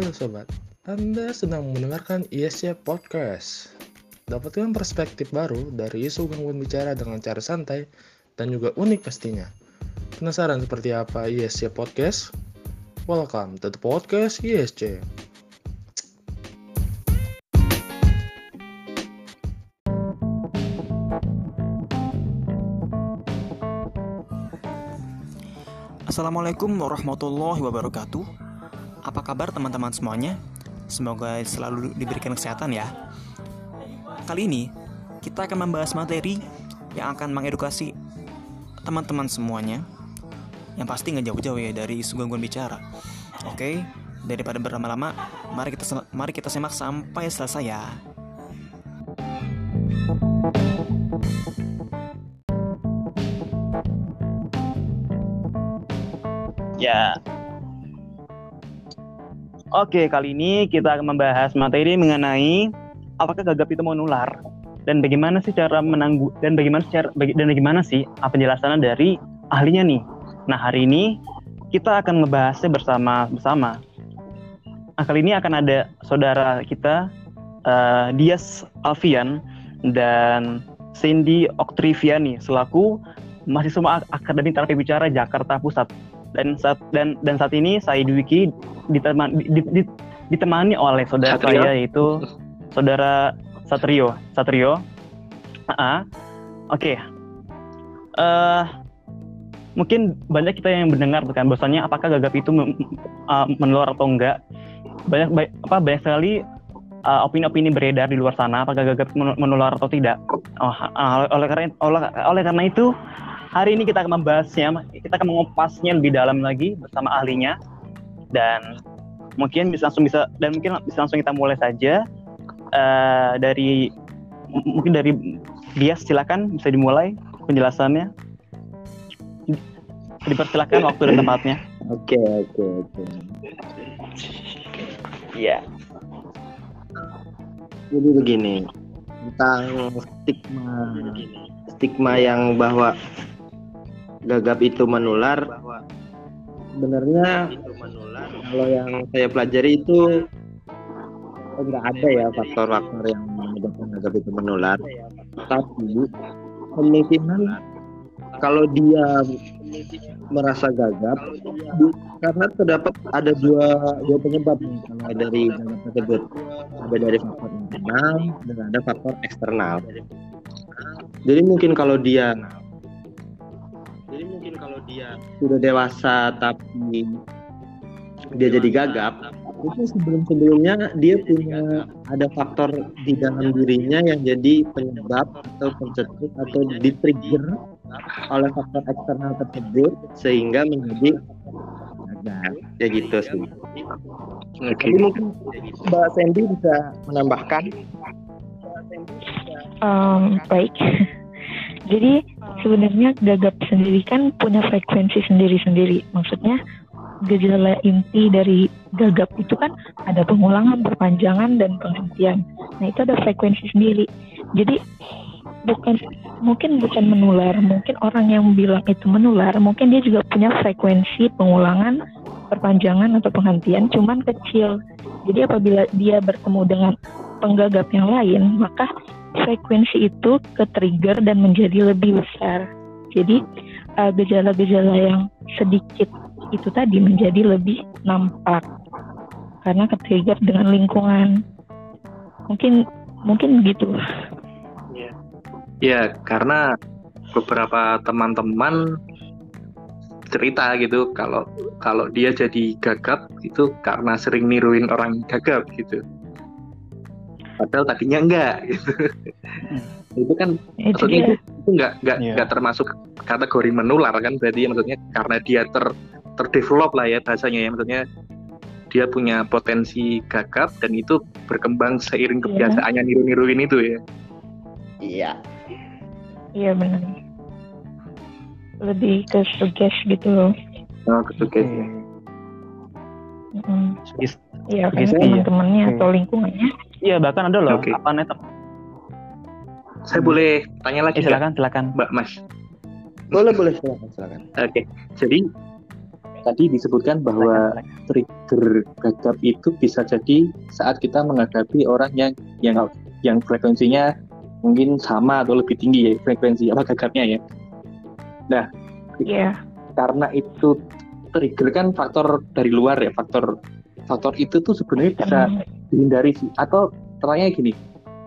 [0.00, 0.48] Halo sobat,
[0.88, 3.68] Anda sedang mendengarkan ISC Podcast.
[4.32, 7.84] Dapatkan perspektif baru dari isu gangguan bicara dengan cara santai
[8.32, 9.44] dan juga unik pastinya.
[10.16, 12.32] Penasaran seperti apa ISC Podcast?
[13.04, 15.04] Welcome to the podcast ISC.
[26.08, 28.49] Assalamualaikum warahmatullahi wabarakatuh.
[29.00, 30.36] Apa kabar teman-teman semuanya?
[30.84, 32.84] Semoga selalu diberikan kesehatan ya.
[34.28, 34.68] Kali ini
[35.24, 36.36] kita akan membahas materi
[36.92, 37.96] yang akan mengedukasi
[38.84, 39.80] teman-teman semuanya.
[40.76, 42.76] Yang pasti nggak jauh-jauh ya dari isu gangguan bicara.
[43.48, 43.80] Oke,
[44.28, 45.16] daripada berlama-lama,
[45.56, 47.82] mari kita mari kita simak sampai selesai ya.
[56.80, 57.16] Ya.
[59.70, 62.74] Oke, kali ini kita akan membahas materi mengenai
[63.22, 64.26] apakah gagap itu menular
[64.82, 69.14] dan bagaimana sih cara menanggu dan bagaimana cara dan bagaimana sih penjelasannya dari
[69.54, 70.02] ahlinya nih.
[70.50, 71.22] Nah, hari ini
[71.70, 73.78] kita akan membahasnya bersama bersama.
[74.98, 77.06] Nah, kali ini akan ada saudara kita
[77.62, 79.38] uh, Dias Alfian
[79.94, 80.66] dan
[80.98, 82.98] Cindy Oktriviani selaku
[83.46, 88.50] mahasiswa Akademi Terapi Bicara Jakarta Pusat dan saat dan dan saat ini saya Dwiki
[88.90, 89.46] ditemani,
[90.30, 91.62] ditemani oleh saudara Satrio.
[91.62, 92.04] saya yaitu
[92.70, 93.12] saudara
[93.66, 94.78] Satrio Satrio
[95.66, 95.98] uh -uh.
[96.70, 96.96] oke okay.
[98.18, 98.64] uh, eh,
[99.78, 102.50] mungkin banyak kita yang mendengar kan bahwasanya apakah gagap itu
[103.30, 104.42] uh, menular atau enggak
[105.06, 106.32] banyak ba apa banyak sekali
[107.06, 110.18] uh, opini-opini beredar di luar sana apakah gagap menular atau tidak
[110.60, 112.92] oh, uh, oleh karena oleh, oleh karena itu
[113.50, 117.58] Hari ini kita akan membahasnya, kita akan mengupasnya lebih dalam lagi bersama ahlinya
[118.30, 118.78] dan
[119.34, 122.06] mungkin bisa langsung bisa dan mungkin bisa langsung kita mulai saja
[122.70, 123.90] uh, dari
[124.54, 125.10] mungkin dari
[125.74, 127.18] dia silakan bisa dimulai
[127.50, 128.14] penjelasannya.
[130.30, 131.56] Dipersilakan waktu dan tempatnya.
[131.90, 133.02] Oke oke oke.
[135.34, 135.58] Iya.
[137.90, 138.62] Jadi begini
[139.26, 140.94] tentang stigma
[141.74, 142.94] stigma yang bahwa
[144.24, 145.38] gagap itu menular.
[146.70, 147.50] Sebenarnya
[148.50, 150.24] kalau yang saya pelajari itu
[151.60, 154.78] enggak ada ya faktor-faktor yang menyebabkan gagap itu menular.
[155.48, 156.08] Tapi
[156.72, 157.42] kemungkinan
[158.38, 159.26] kalau dia
[160.30, 161.18] merasa gagap
[162.22, 163.66] karena terdapat ada dua
[164.06, 164.80] dua penyebab nih
[165.18, 166.22] dari gagap tersebut.
[166.80, 168.16] Ada dari faktor internal
[168.46, 169.82] dan ada faktor eksternal.
[171.26, 172.32] Jadi mungkin kalau dia
[174.90, 177.06] dia sudah dewasa tapi
[178.34, 179.14] dia jadi gagap
[179.60, 182.72] itu sebelum sebelumnya dia punya ada faktor
[183.04, 187.44] di dalam dirinya yang jadi penyebab atau pencetus atau di trigger
[188.32, 191.20] oleh faktor eksternal tersebut sehingga menjadi
[192.80, 193.42] ya gitu sih.
[194.60, 194.76] Oke.
[194.76, 194.92] Okay.
[194.96, 195.32] mungkin
[195.88, 196.74] Mbak Sandy bisa
[197.08, 197.64] menambahkan.
[199.80, 200.72] Um, baik.
[201.90, 202.22] Jadi
[202.62, 206.04] sebenarnya gagap sendiri kan punya frekuensi sendiri-sendiri.
[206.12, 206.60] Maksudnya
[207.28, 209.72] gejala inti dari gagap itu kan
[210.08, 212.44] ada pengulangan, perpanjangan, dan penghentian.
[212.80, 214.08] Nah itu ada frekuensi sendiri.
[214.56, 214.80] Jadi
[215.68, 216.00] bukan
[216.40, 222.00] mungkin bukan menular, mungkin orang yang bilang itu menular, mungkin dia juga punya frekuensi pengulangan,
[222.48, 224.80] perpanjangan atau penghentian, cuman kecil.
[225.28, 226.92] Jadi apabila dia bertemu dengan
[227.44, 228.88] penggagap yang lain, maka
[229.34, 232.66] frekuensi itu ke trigger dan menjadi lebih besar.
[233.14, 233.42] Jadi
[233.98, 235.20] uh, gejala-gejala uh, yang
[235.58, 236.10] sedikit
[236.50, 238.62] itu tadi menjadi lebih nampak
[239.62, 241.42] karena ke trigger dengan lingkungan.
[242.50, 242.86] Mungkin
[243.22, 243.94] mungkin gitu.
[244.94, 245.10] Ya,
[245.78, 246.74] ya karena
[247.30, 248.98] beberapa teman-teman
[250.30, 251.42] cerita gitu kalau
[251.82, 256.06] kalau dia jadi gagap itu karena sering niruin orang gagap gitu
[257.60, 258.90] padahal tadinya enggak gitu.
[259.44, 259.82] Hmm.
[260.16, 260.48] itu kan
[260.80, 262.32] itu maksudnya itu, itu enggak enggak yeah.
[262.34, 262.88] enggak termasuk
[263.28, 265.84] kategori menular kan berarti maksudnya karena dia ter
[266.40, 268.00] terdevelop lah ya bahasanya ya maksudnya
[268.90, 272.46] dia punya potensi gagap dan itu berkembang seiring iya.
[272.48, 273.98] kebiasaannya niru-niruin itu ya
[274.98, 275.32] iya
[276.56, 277.04] iya benar
[278.80, 280.52] lebih ke suges gitu loh
[281.06, 283.86] oh ke suges mm -hmm.
[284.70, 287.96] Iya, kan teman-temannya atau lingkungannya Iya bahkan ada loh okay.
[287.96, 288.28] apa net.
[290.04, 291.20] Saya boleh tanya lagi?
[291.20, 291.84] Eh, silakan silakan.
[291.96, 292.30] Mbak Mas.
[293.32, 294.40] Boleh boleh silakan silakan.
[294.56, 294.84] Oke okay.
[295.16, 295.38] jadi
[296.40, 297.76] tadi disebutkan bahwa
[298.08, 302.32] trigger gagap itu bisa jadi saat kita menghadapi orang yang
[302.64, 302.88] yang
[303.20, 304.16] yang frekuensinya
[304.64, 307.38] mungkin sama atau lebih tinggi ya frekuensi apa gagapnya ya.
[308.52, 308.64] Nah,
[309.20, 309.56] Iya.
[309.96, 310.80] karena itu
[311.32, 313.60] trigger kan faktor dari luar ya, faktor
[314.08, 315.79] faktor itu tuh sebenarnya bisa Hmm.
[315.90, 316.48] Dihindari sih.
[316.56, 317.72] Atau pertanyaannya gini,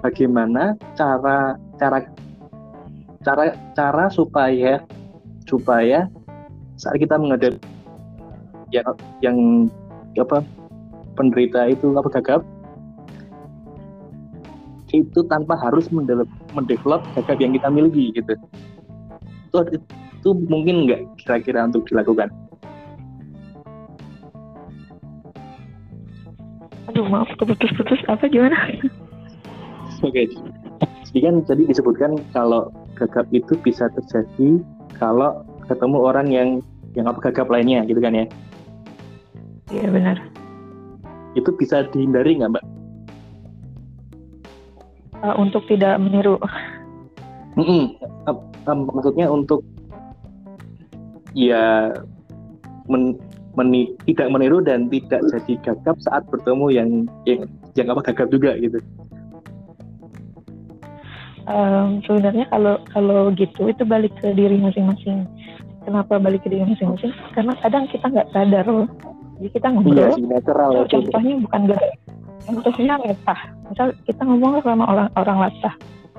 [0.03, 2.03] bagaimana cara cara
[3.23, 4.83] cara cara supaya
[5.47, 6.11] supaya
[6.75, 7.59] saat kita menghadapi
[8.73, 8.87] yang
[9.23, 9.37] yang
[10.19, 10.43] apa
[11.15, 12.41] penderita itu apa gagap
[14.93, 18.33] itu tanpa harus mendevelop, mendevelop gagap yang kita miliki gitu
[19.49, 19.57] itu
[20.21, 22.29] itu mungkin nggak kira-kira untuk dilakukan
[26.93, 28.53] Aduh maaf keputus-putus apa gimana?
[30.05, 30.29] Oke.
[31.09, 34.61] Jadi kan tadi disebutkan kalau gagap itu bisa terjadi
[35.01, 36.49] kalau ketemu orang yang
[36.93, 38.25] yang apa gagap lainnya gitu kan ya.
[39.73, 40.21] Iya benar.
[41.33, 42.65] Itu bisa dihindari nggak mbak?
[45.25, 46.37] Uh, untuk tidak meniru.
[47.57, 47.97] Mm-mm.
[48.29, 49.65] Em- em, maksudnya untuk
[51.33, 51.89] ya
[52.85, 53.17] men-
[53.53, 56.89] meni- tidak meniru dan tidak jadi gagap saat bertemu yang
[57.23, 57.39] yang
[57.73, 58.77] yang apa gagap juga gitu.
[61.43, 65.27] Um, sebenarnya kalau kalau gitu itu balik ke diri masing-masing.
[65.83, 67.11] Kenapa balik ke diri masing-masing?
[67.35, 68.87] Karena kadang kita nggak sadar loh.
[69.37, 70.11] Jadi kita Iya ngobrol.
[70.15, 70.91] sih natural Oh, itu.
[70.95, 71.83] contohnya bukan gak
[72.43, 73.39] contohnya latah
[73.71, 75.73] misal kita ngomong sama orang orang latah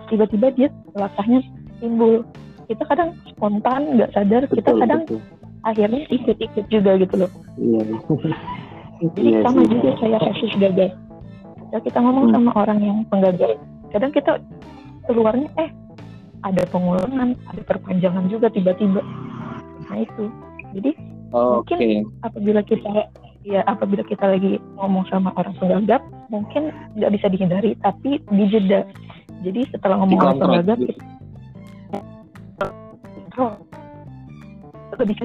[0.08, 1.40] tiba-tiba dia latahnya
[1.78, 2.24] timbul
[2.64, 5.20] kita kadang spontan nggak sadar kita Betul, kadang betul.
[5.64, 7.82] Akhirnya ikut-ikut juga gitu loh Iya.
[9.00, 10.90] jadi Iya sama juga kayak kasus gagal
[11.64, 12.34] Kalau kita ngomong Hmm.
[12.36, 13.52] sama orang yang penggagal
[13.90, 14.32] kadang kita
[15.04, 15.70] keluarnya eh
[16.42, 19.00] ada pengulangan ada perpanjangan juga tiba-tiba
[19.88, 20.24] nah itu
[20.72, 20.90] jadi
[21.34, 21.74] Oke.
[21.74, 23.10] Mungkin- apabila kita
[23.42, 28.86] ya apabila kita lagi ngomong sama orang penggagap mungkin nggak bisa dihindari tapi dijeda
[29.42, 30.38] jadi setelah ngomong orang
[30.78, 30.94] gitu.
[33.28, 33.44] kita
[34.96, 35.16] lebih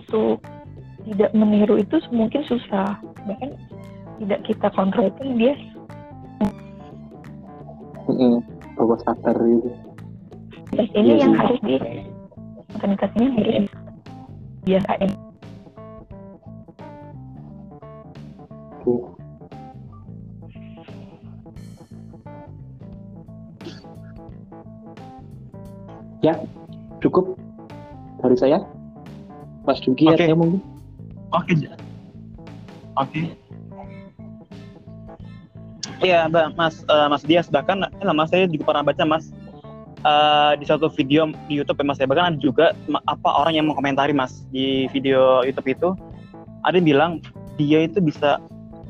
[0.00, 0.40] untuk
[1.04, 3.52] tidak meniru itu mungkin susah bahkan
[4.20, 5.54] tidak kita kontrol itu dia.
[8.76, 9.70] Bawa sadar gitu.
[10.96, 11.76] ini yang harus di
[12.72, 13.66] rutinitas ini harus
[14.64, 15.12] biasain
[26.20, 26.36] Ya,
[27.00, 27.32] cukup
[28.20, 28.60] dari saya.
[29.64, 30.24] Mas Duki Oke.
[30.24, 30.60] ada mungkin?
[31.30, 31.52] Oke.
[32.96, 33.20] Oke.
[36.00, 39.28] Iya, Mbak, Mas eh, Mas Dias bahkan eh, Mas saya juga pernah baca Mas
[40.00, 42.72] eh, di satu video di YouTube ya Mas ya bahkan ada juga
[43.04, 45.88] apa orang yang mengomentari Mas di video YouTube itu
[46.64, 47.12] ada yang bilang
[47.60, 48.40] dia itu bisa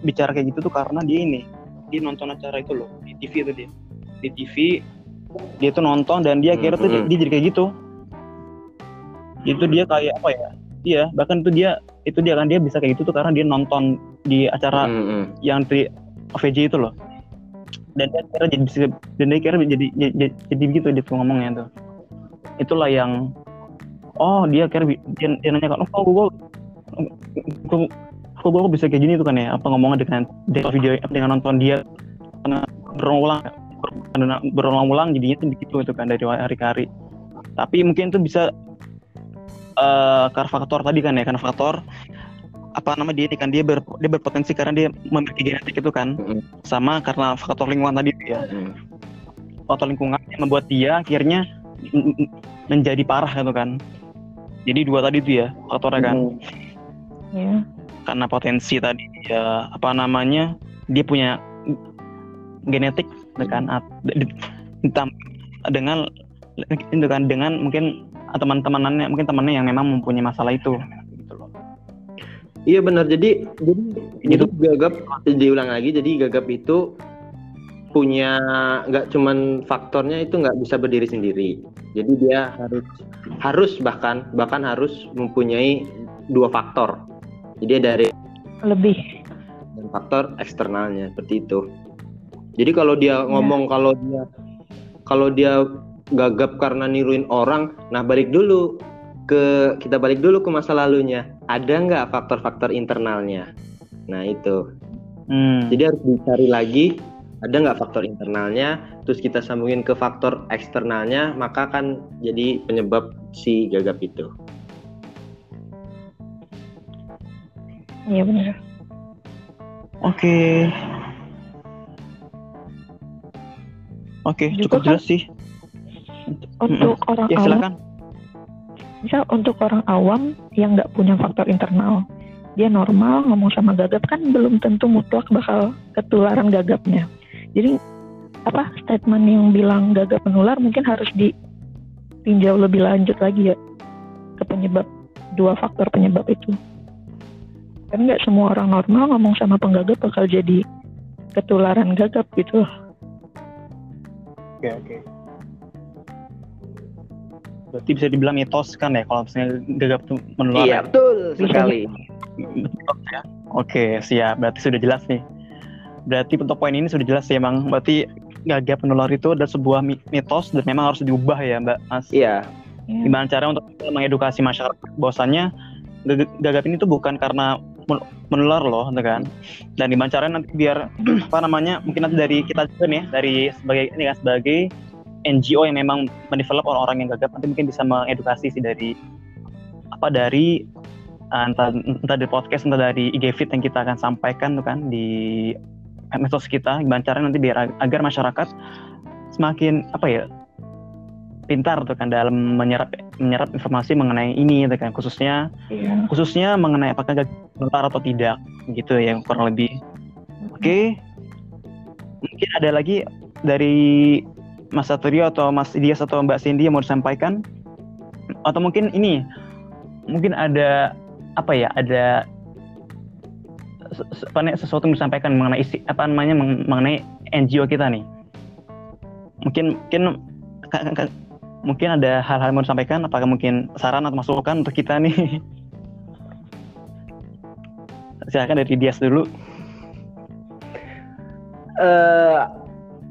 [0.06, 1.42] bicara kayak gitu tuh karena dia ini
[1.90, 3.68] dia nonton acara itu loh di TV itu dia
[4.22, 4.54] di TV
[5.58, 7.06] dia tuh nonton dan dia akhirnya tuh Mhm.
[7.10, 7.64] dia jadi kayak gitu
[9.44, 10.48] itu dia kayak apa ya?
[10.80, 11.76] Dia bahkan itu dia
[12.08, 15.36] itu dia kan dia bisa kayak gitu tuh karena dia nonton di acara Mm-mm.
[15.44, 15.88] yang di
[16.36, 16.96] OVJ itu loh.
[17.98, 18.76] Dan dia akhirnya jadi bisa
[19.20, 21.68] dan dia akhirnya jadi jadi, jadi, jadi begitu dia tuh ngomongnya tuh.
[22.60, 23.32] Itulah yang
[24.16, 26.26] oh dia bi- dia, dia nanya kan oh gue
[27.68, 27.80] kok
[28.40, 29.52] kok gue bisa kayak gini tuh kan ya?
[29.52, 31.84] Apa ngomongnya dengan dengan video dengan nonton dia
[32.40, 32.64] karena
[32.96, 33.40] berulang
[34.56, 36.84] berulang-ulang jadinya tuh begitu itu kan dari hari ke hari.
[37.56, 38.48] Tapi mungkin itu bisa
[39.78, 41.84] eh karena faktor tadi kan ya karena faktor
[42.78, 46.14] apa nama dia ini kan dia ber, dia berpotensi karena dia memiliki genetik itu kan
[46.14, 46.38] Mm-mm.
[46.62, 48.70] sama karena faktor lingkungan tadi itu ya Mm.
[49.66, 51.46] faktor lingkungan yang membuat dia akhirnya
[52.70, 53.78] menjadi parah gitu kan
[54.66, 56.16] jadi dua tadi itu ya faktornya kan
[57.34, 57.34] Mm.
[57.34, 57.52] ya
[58.06, 60.54] karena potensi tadi ya apa namanya
[60.90, 61.38] dia punya
[62.70, 63.66] genetik gitu kan
[65.70, 66.06] dengan
[66.70, 70.78] itu kan dengan mungkin teman-temanannya mungkin temannya yang memang mempunyai masalah itu
[71.18, 71.50] gitu loh
[72.68, 73.08] Iya benar.
[73.08, 73.82] Jadi jadi
[74.20, 74.44] Gitu.
[74.44, 74.44] jadi
[74.76, 74.92] gagap
[75.24, 75.96] diulang lagi.
[75.96, 76.92] Jadi gagap itu
[77.90, 78.38] punya
[78.86, 81.50] nggak cuman faktornya itu nggak bisa berdiri sendiri.
[81.96, 82.84] Jadi dia harus
[83.40, 85.88] harus bahkan bahkan harus mempunyai
[86.28, 87.00] dua faktor.
[87.64, 88.06] Jadi dari
[88.60, 88.96] lebih
[89.74, 91.66] dan faktor eksternalnya seperti itu.
[92.60, 94.22] Jadi kalau dia ngomong kalau dia
[95.08, 95.64] kalau dia
[96.14, 98.78] gagap karena niruin orang, nah balik dulu
[99.30, 101.26] ke kita balik dulu ke masa lalunya.
[101.46, 103.50] Ada nggak faktor-faktor internalnya?
[104.10, 104.74] Nah itu.
[105.30, 105.70] hmm.
[105.70, 106.86] Jadi harus dicari lagi
[107.40, 108.76] ada nggak faktor internalnya
[109.08, 114.28] terus kita sambungin ke faktor eksternalnya maka kan jadi penyebab si gagap itu
[118.10, 118.58] Iya benar.
[120.02, 120.66] Oke.
[124.26, 125.20] Oke, Juga cukup kan jelas sih.
[126.60, 127.72] Untuk orang Ya awam, silakan.
[129.00, 130.22] misal untuk orang awam
[130.54, 132.04] yang nggak punya faktor internal,
[132.54, 137.06] dia normal ngomong sama gagap kan belum tentu mutlak bakal ketularan gagapnya.
[137.56, 137.78] Jadi
[138.46, 143.56] apa statement yang bilang gagap menular mungkin harus ditinjau lebih lanjut lagi ya
[144.40, 144.86] ke penyebab
[145.36, 146.52] dua faktor penyebab itu.
[147.90, 150.62] Kan nggak semua orang normal ngomong sama penggagap bakal jadi
[151.34, 152.62] ketularan gagap gitu.
[154.60, 154.96] Oke, oke.
[157.70, 160.64] Berarti bisa dibilang mitos kan ya kalau misalnya gagap itu menular.
[160.66, 160.80] iya ya?
[160.86, 161.80] betul sekali
[162.38, 163.20] Mitos ya.
[163.50, 164.38] Oke, siap.
[164.38, 165.18] Berarti sudah jelas nih.
[166.06, 167.66] Berarti untuk poin ini sudah jelas ya, Bang.
[167.66, 168.06] Berarti
[168.46, 172.06] gagap menular itu adalah sebuah mi- mitos dan memang harus diubah ya, Mbak Mas.
[172.10, 172.42] iya
[172.90, 173.06] Ya.
[173.06, 175.54] Gimana cara untuk mengedukasi masyarakat bahwasannya
[176.10, 177.54] gag- gagap ini tuh bukan karena
[177.86, 178.02] men-
[178.34, 179.22] menular loh, gitu kan?
[179.78, 180.90] Dan gimana caranya nanti biar
[181.30, 184.58] apa namanya mungkin nanti dari kita juga nih dari sebagai ini kan sebagai
[185.24, 188.96] NGO yang memang mendevelop orang-orang yang gagap nanti mungkin bisa mengedukasi sih dari
[189.90, 190.64] apa dari
[191.28, 194.88] uh, entah, entah dari podcast entah dari IG Fit yang kita akan sampaikan tuh kan
[194.88, 195.52] di
[196.16, 198.48] medsos kita gimana caranya nanti biar ag- agar masyarakat
[199.30, 200.24] semakin apa ya
[201.46, 206.06] pintar tuh kan dalam menyerap menyerap informasi mengenai ini gitu kan khususnya Iya.
[206.06, 207.26] khususnya mengenai apakah
[207.58, 208.38] menular atau tidak
[208.74, 209.70] gitu ya kurang lebih
[210.54, 210.78] oke
[212.22, 213.02] mungkin ada lagi
[213.42, 214.18] dari
[214.70, 217.42] Mas Satrio atau Mas Dias atau Mbak Cindy yang mau disampaikan?
[218.46, 219.26] Atau mungkin ini
[220.06, 220.94] mungkin ada
[221.34, 222.26] apa ya ada
[224.54, 227.02] sesuatu yang disampaikan mengenai isi apa namanya meng- mengenai
[227.34, 228.06] NGO kita nih.
[229.42, 230.02] Mungkin mungkin
[231.66, 233.02] mungkin ada hal-hal yang mau disampaikan?
[233.02, 235.14] Apakah mungkin saran atau masukan untuk kita nih?
[238.30, 239.26] Silakan dari Dias dulu.
[241.82, 242.59] Eh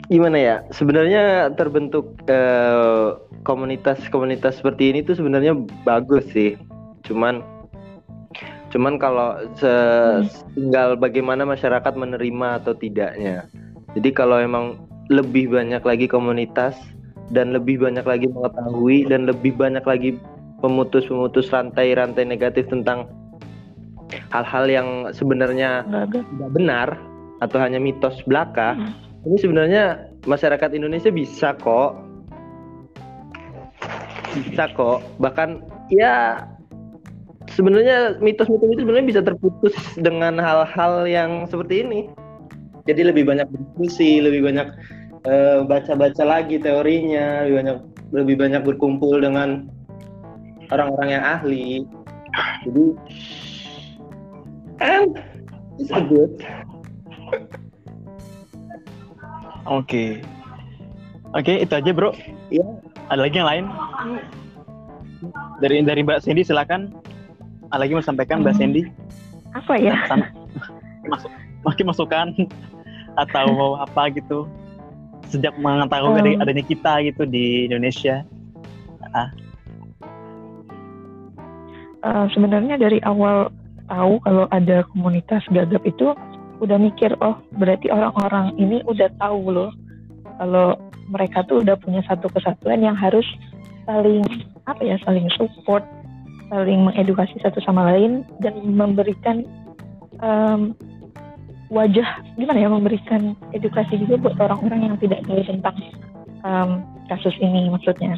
[0.10, 0.56] gimana ya?
[0.74, 6.58] Sebenarnya terbentuk eh, komunitas-komunitas seperti ini tuh sebenarnya bagus sih.
[7.06, 7.46] Cuman
[8.70, 13.46] cuman kalau se- tinggal bagaimana masyarakat menerima atau tidaknya.
[13.98, 14.78] Jadi kalau emang
[15.10, 16.78] lebih banyak lagi komunitas
[17.34, 20.18] dan lebih banyak lagi mengetahui dan lebih banyak lagi
[20.62, 23.10] pemutus-pemutus rantai-rantai negatif tentang
[24.34, 26.88] hal-hal yang sebenarnya tidak benar
[27.42, 28.78] atau hanya mitos belaka
[29.28, 29.84] ini sebenarnya
[30.24, 32.00] masyarakat Indonesia bisa kok.
[34.32, 35.04] Bisa kok.
[35.20, 35.60] Bahkan
[35.92, 36.46] ya
[37.52, 42.02] sebenarnya mitos-mitos itu sebenarnya bisa terputus dengan hal-hal yang seperti ini.
[42.88, 44.68] Jadi lebih banyak diskusi lebih banyak
[45.28, 47.78] eh, baca-baca lagi teorinya lebih banyak
[48.10, 49.68] lebih banyak berkumpul dengan
[50.72, 51.84] orang-orang yang ahli.
[52.64, 52.86] Jadi
[54.80, 55.12] and
[55.76, 56.32] it's a good
[59.70, 60.26] Oke.
[61.30, 62.18] Oke, itu aja, Bro.
[62.50, 62.66] Iya.
[63.14, 63.66] Ada lagi yang lain?
[65.62, 66.90] Dari dari Mbak Cindy silakan.
[67.70, 68.62] Ada lagi mau sampaikan Mbak Hmm.
[68.66, 68.82] Cindy?
[69.54, 69.94] Apa ya?
[70.10, 70.26] Sama.
[71.06, 72.28] Masuk, makin masukan
[73.16, 74.50] atau mau apa gitu?
[75.30, 76.18] Sejak mengetahui Hmm.
[76.18, 78.26] dari adanya kita gitu di Indonesia.
[82.00, 83.52] Eh, sebenarnya dari awal
[83.86, 86.16] tahu kalau ada komunitas gagap itu
[86.60, 89.72] udah mikir oh berarti orang-orang ini udah tahu loh
[90.40, 90.76] kalau
[91.10, 93.26] mereka tuh udah punya satu kesatuan yang harus
[93.90, 94.24] saling
[94.70, 95.82] apa ya saling support
[96.50, 99.46] saling mengedukasi satu sama lain dan memberikan
[100.22, 100.78] em,
[101.70, 105.78] wajah gimana ya memberikan edukasi juga buat orang-orang yang tidak tahu tentang
[106.46, 106.70] em,
[107.10, 108.14] kasus ini maksudnya.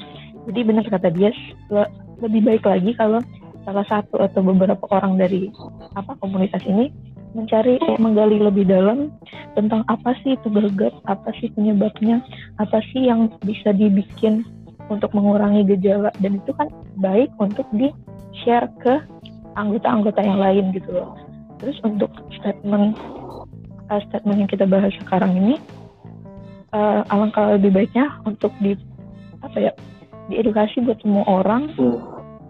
[0.51, 1.31] Jadi benar kata dia
[1.71, 3.23] le- lebih baik lagi kalau
[3.63, 5.47] salah satu atau beberapa orang dari
[5.93, 6.89] apa komunitas ini
[7.31, 9.11] mencari menggali lebih dalam
[9.55, 12.19] tentang apa sih itu gagap, apa sih penyebabnya,
[12.59, 14.43] apa sih yang bisa dibikin
[14.91, 16.67] untuk mengurangi gejala dan itu kan
[16.99, 17.87] baik untuk di
[18.43, 18.99] share ke
[19.55, 21.15] anggota-anggota yang lain gitu loh.
[21.63, 22.99] Terus untuk statement
[23.87, 25.55] uh, statement yang kita bahas sekarang ini
[26.75, 28.75] uh, alangkah lebih baiknya untuk di
[29.39, 29.73] apa ya
[30.27, 31.71] diedukasi buat semua orang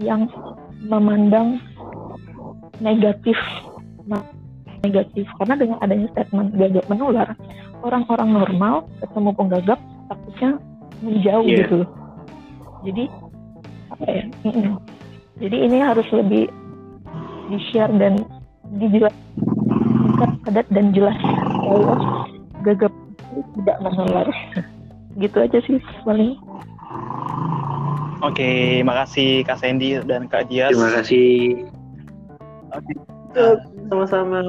[0.01, 0.29] yang
[0.81, 1.61] memandang
[2.81, 3.37] negatif
[4.81, 7.27] negatif karena dengan adanya statement gagap menular
[7.85, 10.49] orang-orang normal ketemu penggagap takutnya
[11.01, 11.57] menjauh Iya.
[11.65, 11.89] gitu loh
[12.81, 13.03] jadi
[13.93, 14.23] apa ya
[15.41, 16.49] jadi ini harus lebih
[17.51, 18.21] di share dan
[18.79, 21.17] dijelaskan padat dan jelas
[21.65, 21.95] bahwa
[22.63, 22.93] gagap
[23.57, 24.27] tidak menular
[25.19, 26.37] gitu aja sih paling
[28.21, 30.77] Oke, makasih Kak Sandy dan Kak Dias.
[30.77, 31.65] Terima kasih.
[32.69, 32.93] Oke.
[33.87, 34.39] Sama-sama.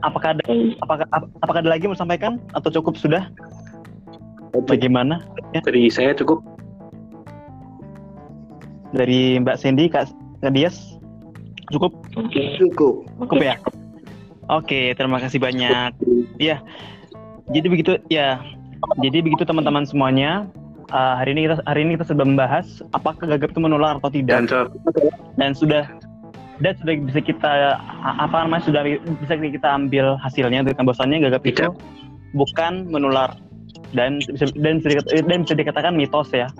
[0.00, 0.76] Apakah ada Oke.
[0.80, 3.28] apakah ap- apakah ada lagi mau sampaikan atau cukup sudah?
[4.64, 5.20] Bagaimana?
[5.52, 6.40] Ya, Dari saya cukup.
[8.88, 10.08] dari Mbak Sandy, Kak,
[10.40, 10.96] Kak Dias,
[11.68, 13.04] cukup Cukup.
[13.20, 13.60] cukup ya.
[14.48, 15.92] Oke, terima kasih banyak.
[16.40, 16.64] Ya,
[17.52, 18.40] jadi begitu ya.
[18.96, 20.48] Jadi begitu teman-teman semuanya.
[20.88, 24.48] Eh, hari ini kita hari ini kita sudah membahas apakah gagap itu menular atau tidak.
[24.48, 24.72] Dan
[25.36, 25.84] dan sudah
[26.58, 27.52] dan sudah bisa kita
[28.02, 28.82] apa namanya sudah
[29.22, 31.74] bisa kita ambil hasilnya dengan bahwasannya gagap itu Tidak.
[32.34, 33.34] bukan menular
[33.94, 36.50] dan bisa dan bisa, dikata- dan bisa dikatakan mitos ya.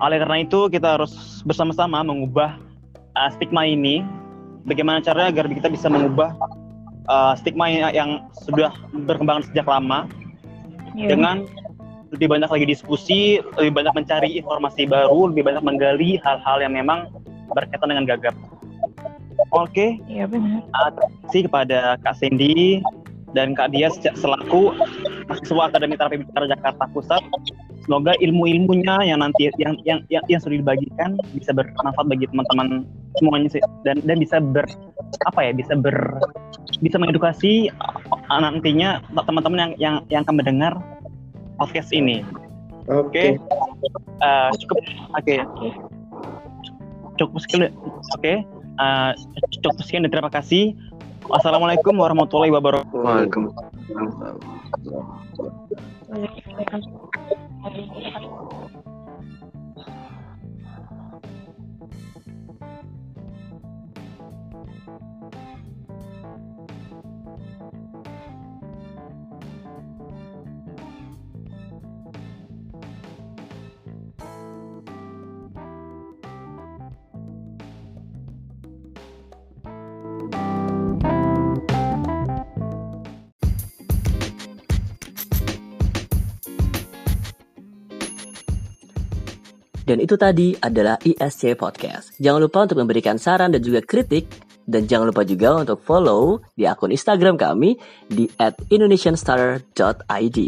[0.00, 2.56] Oleh karena itu kita harus bersama-sama mengubah
[3.14, 4.00] uh, stigma ini.
[4.64, 6.36] Bagaimana caranya agar kita bisa mengubah
[7.08, 8.10] uh, stigma yang, yang
[8.44, 8.72] sudah
[9.08, 10.04] berkembang sejak lama
[10.98, 11.14] Iya.
[11.14, 11.46] dengan
[12.10, 17.06] lebih banyak lagi diskusi, lebih banyak mencari informasi baru, lebih banyak menggali hal-hal yang memang
[17.54, 18.34] berkaitan dengan gagap.
[19.50, 22.78] Oke, iya benar uh, terima kasih kepada Kak Cindy
[23.34, 24.74] dan Kak Dias selaku
[25.26, 27.22] mahasiswa Akademi Terapi Bicara Jakarta Pusat.
[27.86, 32.86] Semoga ilmu-ilmunya yang nanti yang yang yang, yang sudah dibagikan bisa bermanfaat bagi teman-teman
[33.18, 34.62] semuanya sih dan dan bisa ber
[35.26, 35.96] apa ya bisa ber
[36.78, 37.72] bisa mengedukasi
[38.30, 40.78] nantinya teman-teman yang yang yang akan mendengar
[41.58, 42.22] podcast ini.
[42.86, 43.38] Oke.
[44.22, 44.78] Uh, cukup
[45.18, 45.36] oke.
[47.18, 47.74] Cukup sekian.
[48.14, 48.46] Oke.
[48.80, 49.12] Uh,
[49.60, 50.72] cukup sekian dan terima kasih.
[51.28, 52.96] Wassalamualaikum warahmatullahi wabarakatuh.
[52.96, 53.68] Waalaikumsalam.
[89.90, 92.14] Dan itu tadi adalah ISC Podcast.
[92.22, 94.30] Jangan lupa untuk memberikan saran dan juga kritik.
[94.62, 97.74] Dan jangan lupa juga untuk follow di akun Instagram kami
[98.06, 98.30] di
[98.70, 100.38] @indonesianstarter.id.